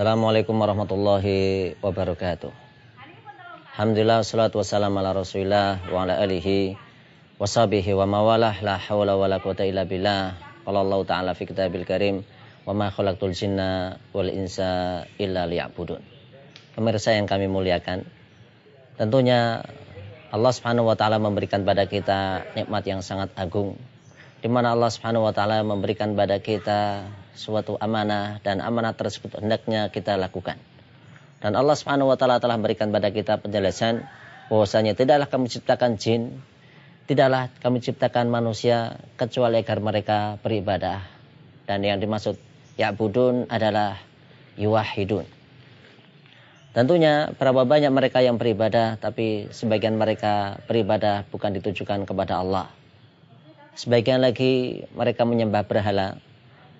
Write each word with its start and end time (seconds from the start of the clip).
Assalamualaikum 0.00 0.56
warahmatullahi 0.56 1.76
wabarakatuh. 1.84 2.48
Alhamdulillah 3.76 4.24
salatu 4.24 4.64
wassalamu 4.64 4.96
ala 4.96 5.12
Rasulillah 5.12 5.76
wa 5.92 6.08
ala 6.08 6.16
alihi 6.24 6.72
wa 7.36 7.44
wa 7.44 8.06
mawalah 8.08 8.64
la 8.64 8.80
haula 8.80 9.20
wa 9.20 9.28
la 9.28 9.44
quwata 9.44 9.68
illa 9.68 9.84
billah. 9.84 10.40
Qala 10.64 10.80
Allah 10.80 11.00
taala 11.04 11.30
fi 11.36 11.44
kitabil 11.44 11.84
karim 11.84 12.24
wa 12.64 12.72
ma 12.72 12.88
khalaqtul 12.88 13.36
jinna 13.36 14.00
wal 14.16 14.32
insa 14.32 15.04
illa 15.20 15.44
liya'budun. 15.44 16.00
Pemirsa 16.80 17.12
yang 17.12 17.28
kami 17.28 17.52
muliakan, 17.52 18.00
tentunya 18.96 19.68
Allah 20.32 20.52
Subhanahu 20.56 20.88
wa 20.88 20.96
taala 20.96 21.20
memberikan 21.20 21.60
pada 21.68 21.84
kita 21.84 22.48
nikmat 22.56 22.88
yang 22.88 23.04
sangat 23.04 23.36
agung 23.36 23.76
di 24.40 24.48
mana 24.48 24.72
Allah 24.72 24.88
Subhanahu 24.88 25.28
wa 25.28 25.32
taala 25.36 25.60
memberikan 25.60 26.16
pada 26.16 26.40
kita 26.40 27.04
suatu 27.36 27.76
amanah 27.76 28.40
dan 28.40 28.64
amanah 28.64 28.96
tersebut 28.96 29.36
hendaknya 29.36 29.92
kita 29.92 30.16
lakukan. 30.16 30.56
Dan 31.40 31.56
Allah 31.56 31.76
Subhanahu 31.76 32.08
wa 32.08 32.16
taala 32.16 32.40
telah 32.40 32.56
memberikan 32.56 32.88
pada 32.88 33.12
kita 33.12 33.36
penjelasan 33.40 34.08
bahwasanya 34.48 34.96
tidaklah 34.96 35.28
kami 35.28 35.52
ciptakan 35.52 36.00
jin, 36.00 36.40
tidaklah 37.04 37.52
kami 37.60 37.84
ciptakan 37.84 38.32
manusia 38.32 38.96
kecuali 39.20 39.60
agar 39.60 39.78
mereka 39.84 40.18
beribadah. 40.40 41.04
Dan 41.68 41.84
yang 41.84 42.00
dimaksud 42.00 42.40
ya'budun 42.80 43.48
adalah 43.52 44.00
yuwahidun. 44.56 45.28
Tentunya 46.70 47.34
berapa 47.34 47.66
banyak 47.66 47.92
mereka 47.92 48.22
yang 48.22 48.38
beribadah 48.38 48.96
tapi 48.96 49.50
sebagian 49.50 49.98
mereka 49.98 50.62
beribadah 50.70 51.28
bukan 51.28 51.60
ditujukan 51.60 52.08
kepada 52.08 52.40
Allah. 52.40 52.79
Sebagian 53.80 54.20
lagi 54.20 54.84
mereka 54.92 55.24
menyembah 55.24 55.64
berhala. 55.64 56.20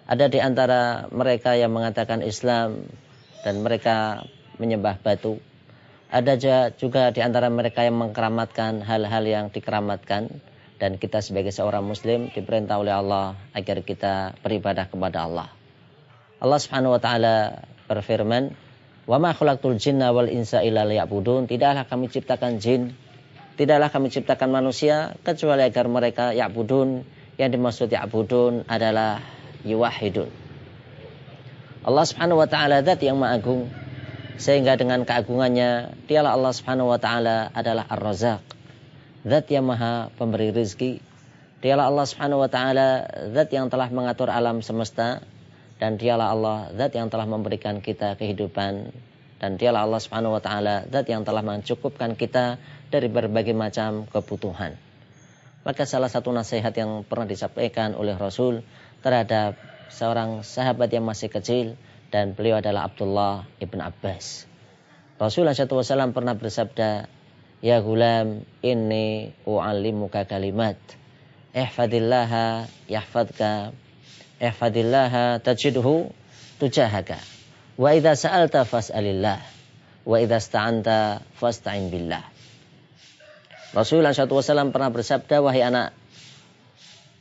Ada 0.05 0.29
di 0.29 0.37
antara 0.37 1.09
mereka 1.09 1.57
yang 1.57 1.73
mengatakan 1.73 2.21
Islam 2.21 2.85
dan 3.41 3.65
mereka 3.65 4.29
menyembah 4.61 5.01
batu. 5.01 5.41
Ada 6.13 6.37
juga 6.77 7.09
di 7.09 7.25
antara 7.25 7.49
mereka 7.49 7.89
yang 7.89 7.97
mengkeramatkan 7.97 8.85
hal-hal 8.85 9.25
yang 9.25 9.49
dikeramatkan 9.49 10.29
dan 10.77 11.01
kita 11.01 11.25
sebagai 11.25 11.57
seorang 11.57 11.89
muslim 11.89 12.29
diperintah 12.37 12.77
oleh 12.77 12.93
Allah 12.93 13.33
agar 13.57 13.81
kita 13.81 14.37
beribadah 14.45 14.85
kepada 14.85 15.25
Allah. 15.25 15.49
Allah 16.37 16.61
Subhanahu 16.61 16.93
wa 16.93 17.01
taala 17.01 17.65
berfirman, 17.89 18.53
Wa 19.09 19.17
ma 19.17 19.33
khalaqtul 19.33 19.81
jinna 19.81 20.13
wal 20.13 20.29
insa 20.29 20.61
illa. 20.61 20.85
Tidaklah 20.85 21.89
kami 21.89 22.13
ciptakan 22.13 22.61
jin, 22.61 22.93
tidaklah 23.57 23.89
kami 23.91 24.13
ciptakan 24.13 24.51
manusia 24.53 25.19
kecuali 25.27 25.65
agar 25.65 25.87
mereka 25.89 26.37
ya'budun. 26.37 27.03
Yang 27.41 27.51
dimaksud 27.57 27.89
ya'budun 27.89 28.69
adalah 28.69 29.25
yuwahidun. 29.65 30.29
Allah 31.81 32.05
Subhanahu 32.05 32.45
wa 32.45 32.49
taala 32.49 32.85
zat 32.85 33.01
yang 33.01 33.17
maha 33.17 33.41
agung 33.41 33.73
sehingga 34.37 34.77
dengan 34.77 35.05
keagungannya 35.09 35.97
dialah 36.05 36.37
Allah 36.37 36.53
Subhanahu 36.53 36.93
wa 36.93 37.01
taala 37.01 37.49
adalah 37.57 37.89
Ar-Razzaq. 37.89 38.45
Zat 39.25 39.47
yang 39.49 39.69
maha 39.69 40.13
pemberi 40.17 40.53
rizki. 40.53 41.01
Dialah 41.61 41.89
Allah 41.89 42.05
Subhanahu 42.09 42.41
wa 42.41 42.49
taala 42.53 43.09
zat 43.33 43.53
yang 43.53 43.69
telah 43.73 43.89
mengatur 43.93 44.33
alam 44.33 44.65
semesta 44.65 45.25
dan 45.81 45.97
dialah 45.97 46.33
Allah 46.33 46.59
zat 46.77 46.93
yang 46.97 47.09
telah 47.09 47.25
memberikan 47.25 47.81
kita 47.81 48.17
kehidupan 48.17 48.93
dan 49.41 49.57
dialah 49.57 49.89
Allah 49.89 50.01
Subhanahu 50.01 50.37
wa 50.37 50.43
taala 50.45 50.85
zat 50.89 51.09
yang 51.09 51.25
telah 51.25 51.41
mencukupkan 51.41 52.17
kita 52.17 52.61
dari 52.91 53.07
berbagai 53.07 53.55
macam 53.55 54.05
kebutuhan. 54.11 54.75
Maka 55.63 55.87
salah 55.87 56.11
satu 56.11 56.35
nasihat 56.35 56.75
yang 56.75 57.07
pernah 57.07 57.29
disampaikan 57.31 57.95
oleh 57.95 58.19
Rasul 58.19 58.67
terhadap 59.01 59.55
seorang 59.93 60.43
sahabat 60.43 60.91
yang 60.91 61.07
masih 61.07 61.31
kecil 61.31 61.79
dan 62.11 62.35
beliau 62.35 62.59
adalah 62.59 62.91
Abdullah 62.91 63.47
ibn 63.63 63.79
Abbas. 63.79 64.51
Rasulullah 65.21 65.53
SAW 65.53 66.17
pernah 66.17 66.35
bersabda, 66.35 67.07
Ya 67.61 67.77
gulam, 67.85 68.49
ini 68.65 69.37
u'allimuka 69.45 70.25
kalimat. 70.25 70.81
Ihfadillaha 71.53 72.65
yahfadka 72.89 73.77
ihfadillaha 74.41 75.45
tajidhu 75.45 76.09
tujahaka. 76.57 77.21
Wa 77.77 77.93
idza 77.93 78.17
sa'alta 78.17 78.65
fas'alillah. 78.65 79.45
Wa 80.09 80.17
idza 80.25 80.41
sta'anta 80.41 81.21
fasta'in 81.37 81.93
billah. 81.93 82.40
Rasulullah 83.71 84.11
SAW 84.11 84.75
pernah 84.75 84.91
bersabda, 84.91 85.39
wahai 85.47 85.63
anak, 85.63 85.95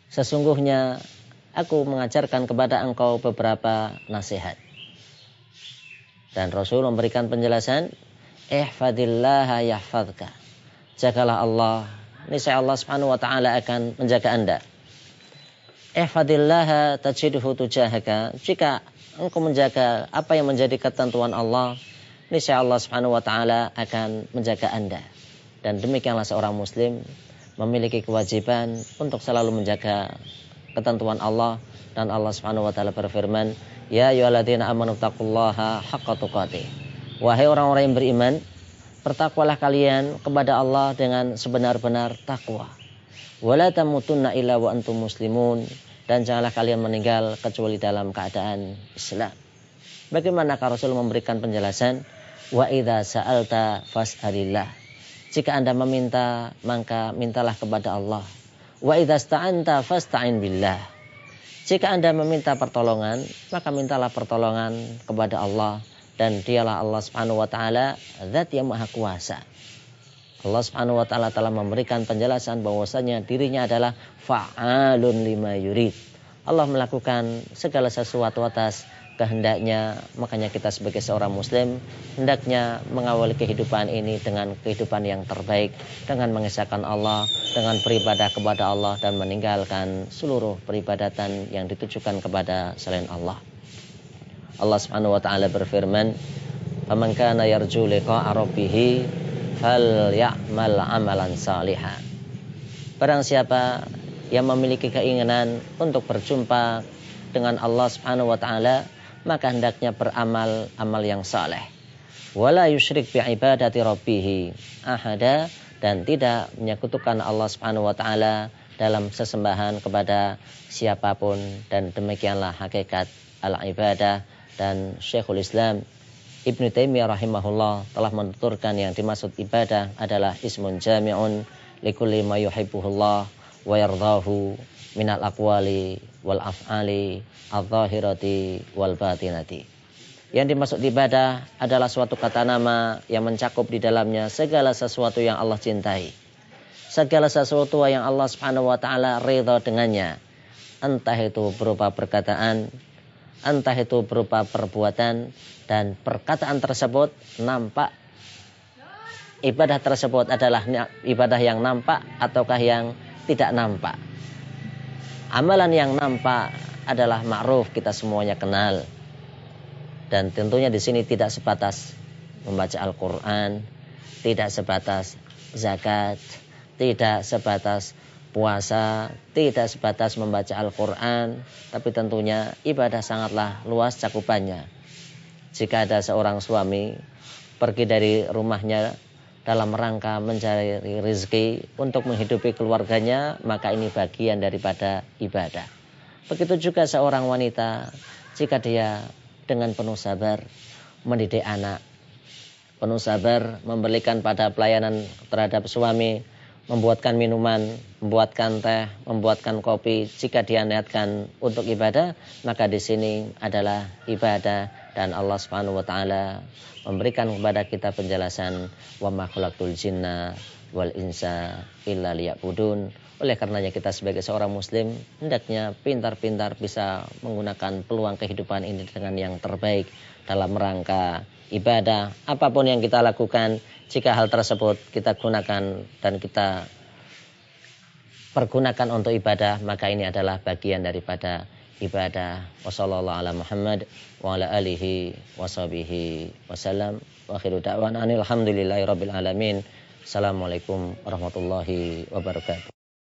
sesungguhnya 0.10 0.98
aku 1.54 1.86
mengajarkan 1.86 2.50
kepada 2.50 2.82
engkau 2.82 3.22
beberapa 3.22 3.94
nasihat. 4.10 4.58
Dan 6.34 6.50
Rasul 6.50 6.82
memberikan 6.82 7.30
penjelasan, 7.30 7.94
ihfadillaha 8.50 9.62
yahfadka. 9.62 10.34
Jagalah 10.98 11.46
Allah, 11.46 11.86
niscaya 12.34 12.58
Allah 12.58 12.78
Subhanahu 12.82 13.14
wa 13.14 13.20
taala 13.22 13.54
akan 13.62 14.02
menjaga 14.02 14.34
Anda. 14.34 14.58
Ihfadillaha 15.94 16.98
tajidhu 16.98 17.54
tujahaka. 17.54 18.34
Jika 18.42 18.82
engkau 19.22 19.42
menjaga 19.42 20.10
apa 20.10 20.34
yang 20.34 20.50
menjadi 20.50 20.82
ketentuan 20.82 21.34
Allah, 21.34 21.78
niscaya 22.34 22.62
Allah 22.62 22.82
Subhanahu 22.82 23.14
wa 23.14 23.22
taala 23.22 23.70
akan 23.78 24.30
menjaga 24.34 24.74
Anda. 24.74 25.19
Dan 25.60 25.84
demikianlah 25.84 26.24
seorang 26.24 26.56
muslim 26.56 27.04
memiliki 27.60 28.00
kewajiban 28.04 28.80
untuk 29.02 29.20
selalu 29.20 29.52
menjaga 29.52 30.16
ketentuan 30.72 31.20
Allah 31.20 31.60
dan 31.98 32.08
Allah 32.08 32.32
Subhanahu 32.32 32.70
wa 32.70 32.74
taala 32.76 32.96
berfirman, 32.96 33.58
"Ya 33.92 34.16
ayyuhalladzina 34.16 34.70
amanu 34.72 34.96
taqullaha 34.96 35.84
haqqa 35.84 36.16
tuqatih." 36.16 36.64
Wahai 37.20 37.52
orang-orang 37.52 37.92
yang 37.92 37.96
beriman, 38.00 38.34
bertakwalah 39.04 39.60
kalian 39.60 40.24
kepada 40.24 40.56
Allah 40.56 40.96
dengan 40.96 41.36
sebenar-benar 41.36 42.16
takwa 42.24 42.80
wala 43.40 43.72
tamutunna 43.72 44.36
illa 44.36 44.60
wa 44.60 44.76
antum 44.76 45.00
muslimun 45.00 45.64
dan 46.12 46.28
janganlah 46.28 46.52
kalian 46.52 46.84
meninggal 46.84 47.40
kecuali 47.40 47.80
dalam 47.80 48.12
keadaan 48.12 48.76
Islam. 49.00 49.32
Bagaimana 50.12 50.60
Rasul 50.60 50.92
memberikan 50.92 51.40
penjelasan 51.40 52.04
wa 52.52 52.66
idza 52.68 53.06
sa'alta 53.06 53.86
fas'alillah. 53.88 54.79
Jika 55.30 55.54
Anda 55.54 55.78
meminta 55.78 56.58
maka 56.66 57.14
mintalah 57.14 57.54
kepada 57.54 58.02
Allah. 58.02 58.26
Wa 58.82 58.98
idza 58.98 59.22
sta'anta 59.22 59.86
fasta'in 59.86 60.42
billah. 60.42 60.82
Jika 61.70 61.94
Anda 61.94 62.10
meminta 62.18 62.58
pertolongan, 62.58 63.22
maka 63.54 63.70
mintalah 63.70 64.10
pertolongan 64.10 64.74
kepada 65.06 65.46
Allah 65.46 65.86
dan 66.18 66.42
dialah 66.42 66.82
Allah 66.82 67.02
Subhanahu 67.06 67.38
wa 67.38 67.46
taala 67.46 67.94
zat 68.26 68.50
yang 68.58 68.66
maha 68.66 68.90
kuasa. 68.90 69.46
Allah 70.42 70.62
Subhanahu 70.66 70.98
wa 70.98 71.06
taala 71.06 71.30
telah 71.30 71.54
memberikan 71.54 72.10
penjelasan 72.10 72.66
bahwasanya 72.66 73.22
dirinya 73.22 73.70
adalah 73.70 73.94
fa'alun 74.26 75.28
lima 75.28 75.54
yurid. 75.62 75.94
Allah 76.50 76.66
melakukan 76.66 77.46
segala 77.54 77.94
sesuatu 77.94 78.42
atas 78.42 78.88
kehendaknya. 79.20 80.00
Makanya 80.16 80.48
kita 80.48 80.72
sebagai 80.72 81.04
seorang 81.04 81.28
muslim 81.36 81.84
hendaknya 82.16 82.80
mengawali 82.96 83.36
kehidupan 83.36 83.92
ini 83.92 84.16
dengan 84.24 84.56
kehidupan 84.64 85.04
yang 85.04 85.28
terbaik 85.28 85.76
dengan 86.08 86.32
mengesahkan 86.32 86.88
Allah, 86.88 87.28
dengan 87.52 87.76
beribadah 87.84 88.32
kepada 88.32 88.72
Allah 88.72 88.96
dan 89.04 89.20
meninggalkan 89.20 90.08
seluruh 90.08 90.56
peribadatan 90.64 91.52
yang 91.52 91.68
ditujukan 91.68 92.24
kepada 92.24 92.80
selain 92.80 93.12
Allah. 93.12 93.36
Allah 94.64 94.80
Subhanahu 94.80 95.20
wa 95.20 95.22
taala 95.22 95.52
berfirman, 95.52 96.16
"Faman 96.88 97.12
kana 97.12 97.44
yarju 97.44 97.92
liqa'a 97.92 98.32
rabbih 98.32 99.04
fal 99.60 100.16
ya'mal 100.16 100.80
amalan 100.80 101.36
salihah. 101.36 102.00
Barang 102.96 103.28
siapa 103.28 103.84
yang 104.32 104.48
memiliki 104.48 104.88
keinginan 104.88 105.60
untuk 105.78 106.08
berjumpa 106.08 106.84
dengan 107.36 107.60
Allah 107.60 107.88
Subhanahu 107.92 108.32
wa 108.32 108.40
taala, 108.40 108.88
maka 109.28 109.52
hendaknya 109.52 109.92
beramal 109.92 110.72
amal 110.80 111.04
yang 111.04 111.24
saleh. 111.28 111.64
Wala 112.38 112.70
yusyrik 112.70 113.10
bi 113.10 113.20
ibadati 113.20 113.82
rabbih 113.82 114.54
ahada 114.86 115.50
dan 115.82 116.06
tidak 116.06 116.54
menyekutukan 116.60 117.24
Allah 117.24 117.48
Subhanahu 117.50 117.90
wa 117.90 117.96
taala 117.98 118.54
dalam 118.80 119.12
sesembahan 119.12 119.84
kepada 119.84 120.40
siapa 120.70 121.18
pun 121.18 121.40
dan 121.68 121.92
demikianlah 121.92 122.56
hakikat 122.56 123.10
al 123.44 123.60
ibadah 123.66 124.24
dan 124.56 125.00
Syekhul 125.04 125.42
Islam 125.42 125.84
Ibnu 126.48 126.72
Taimiyah 126.72 127.12
rahimahullah 127.12 127.92
telah 127.92 128.12
menuturkan 128.16 128.72
yang 128.80 128.96
dimaksud 128.96 129.36
ibadah 129.36 129.92
adalah 130.00 130.40
ismun 130.40 130.80
jami'un 130.80 131.44
likulli 131.84 132.24
ma 132.24 132.40
yuhibbuhullah 132.40 133.28
wa 133.68 133.76
yardahu 133.76 134.56
minal 134.98 135.22
aqwali 135.22 136.02
wal 136.26 136.42
af'ali 136.42 137.22
adh-dhahirati 137.54 138.74
wal 138.74 138.98
batinati. 138.98 139.66
Yang 140.30 140.48
dimaksud 140.54 140.80
ibadah 140.86 141.42
adalah 141.58 141.90
suatu 141.90 142.14
kata 142.14 142.46
nama 142.46 143.02
yang 143.10 143.26
mencakup 143.26 143.66
di 143.66 143.82
dalamnya 143.82 144.30
segala 144.30 144.78
sesuatu 144.78 145.22
yang 145.22 145.42
Allah 145.42 145.58
cintai. 145.58 146.14
Segala 146.90 147.30
sesuatu 147.30 147.82
yang 147.86 148.06
Allah 148.06 148.30
Subhanahu 148.30 148.70
wa 148.70 148.78
taala 148.78 149.18
ridha 149.22 149.58
dengannya. 149.62 150.22
Entah 150.80 151.18
itu 151.18 151.54
berupa 151.58 151.90
perkataan 151.92 152.70
entah 153.40 153.76
itu 153.76 154.04
berupa 154.04 154.44
perbuatan 154.44 155.32
dan 155.64 155.96
perkataan 155.96 156.60
tersebut 156.60 157.16
nampak 157.40 157.96
ibadah 159.40 159.80
tersebut 159.80 160.28
adalah 160.28 160.64
ibadah 161.08 161.40
yang 161.40 161.64
nampak 161.64 162.04
ataukah 162.20 162.60
yang 162.60 162.92
tidak 163.28 163.56
nampak. 163.56 164.09
Amalan 165.30 165.70
yang 165.70 165.94
nampak 165.94 166.50
adalah 166.90 167.22
ma'ruf 167.22 167.70
kita 167.70 167.94
semuanya 167.94 168.34
kenal. 168.34 168.82
Dan 170.10 170.34
tentunya 170.34 170.74
di 170.74 170.82
sini 170.82 171.06
tidak 171.06 171.30
sebatas 171.30 171.94
membaca 172.50 172.82
Al-Qur'an, 172.82 173.62
tidak 174.26 174.50
sebatas 174.50 175.22
zakat, 175.54 176.18
tidak 176.82 177.22
sebatas 177.22 177.94
puasa, 178.34 179.14
tidak 179.34 179.70
sebatas 179.70 180.18
membaca 180.18 180.54
Al-Quran, 180.58 181.42
tapi 181.74 181.90
tentunya 181.90 182.54
ibadah 182.66 183.02
sangatlah 183.02 183.62
luas 183.66 183.98
cakupannya. 183.98 184.66
Jika 185.54 185.90
ada 185.90 186.02
seorang 186.02 186.42
suami 186.42 186.94
pergi 187.58 187.86
dari 187.90 188.14
rumahnya 188.30 189.09
dalam 189.50 189.74
rangka 189.74 190.22
mencari 190.22 190.78
rezeki 191.02 191.74
untuk 191.82 192.06
menghidupi 192.06 192.54
keluarganya, 192.54 193.42
maka 193.42 193.74
ini 193.74 193.90
bagian 193.90 194.38
daripada 194.38 195.02
ibadah. 195.18 195.66
Begitu 196.30 196.70
juga 196.70 196.86
seorang 196.86 197.26
wanita, 197.26 197.90
jika 198.38 198.62
dia 198.62 199.02
dengan 199.50 199.74
penuh 199.74 199.98
sabar 199.98 200.46
mendidik 201.02 201.42
anak, 201.42 201.82
penuh 202.78 203.02
sabar 203.02 203.58
memberikan 203.66 204.22
pada 204.22 204.54
pelayanan 204.54 205.10
terhadap 205.34 205.66
suami, 205.66 206.22
membuatkan 206.70 207.18
minuman, 207.18 207.74
membuatkan 208.06 208.62
teh, 208.62 208.86
membuatkan 209.10 209.66
kopi, 209.66 210.06
jika 210.06 210.46
dia 210.46 210.62
niatkan 210.62 211.26
untuk 211.42 211.66
ibadah, 211.66 212.14
maka 212.46 212.70
di 212.70 212.78
sini 212.78 213.34
adalah 213.42 213.90
ibadah 214.06 214.70
dan 214.96 215.14
Allah 215.14 215.38
Subhanahu 215.38 215.80
wa 215.80 215.86
taala 215.86 216.46
memberikan 216.88 217.30
kepada 217.30 217.68
kita 217.68 217.90
penjelasan 217.94 218.72
wa 219.04 219.10
ma 219.14 219.26
khalaqtul 219.30 219.74
jinna 219.76 220.34
wal 220.74 220.94
insa 220.94 221.66
illa 221.90 222.14
liya'budun. 222.14 222.94
Oleh 223.20 223.36
karenanya 223.36 223.76
kita 223.76 223.92
sebagai 223.92 224.24
seorang 224.24 224.48
muslim 224.48 224.96
hendaknya 225.20 225.76
pintar-pintar 225.76 226.56
bisa 226.56 227.04
menggunakan 227.20 227.84
peluang 227.84 228.16
kehidupan 228.16 228.64
ini 228.64 228.88
dengan 228.88 229.14
yang 229.20 229.36
terbaik 229.44 229.92
dalam 230.24 230.56
rangka 230.56 231.28
ibadah 231.50 232.14
apa 232.30 232.48
pun 232.54 232.70
yang 232.70 232.80
kita 232.80 233.02
lakukan 233.02 233.58
jika 233.90 234.14
hal 234.14 234.30
tersebut 234.30 234.78
kita 234.94 235.18
gunakan 235.18 235.84
dan 236.00 236.14
kita 236.22 236.70
pergunakan 238.38 238.88
untuk 238.94 239.12
ibadah 239.12 239.58
maka 239.66 239.90
ini 239.90 240.06
adalah 240.06 240.38
bagian 240.38 240.86
daripada 240.86 241.50
ibadah. 241.80 242.44
Muhammad 243.36 243.88
wa 244.24 244.36
wa 245.40 245.48
assalamualaikum 250.04 250.96
warahmatullahi 251.06 252.10
wabarakatuh 252.12 252.79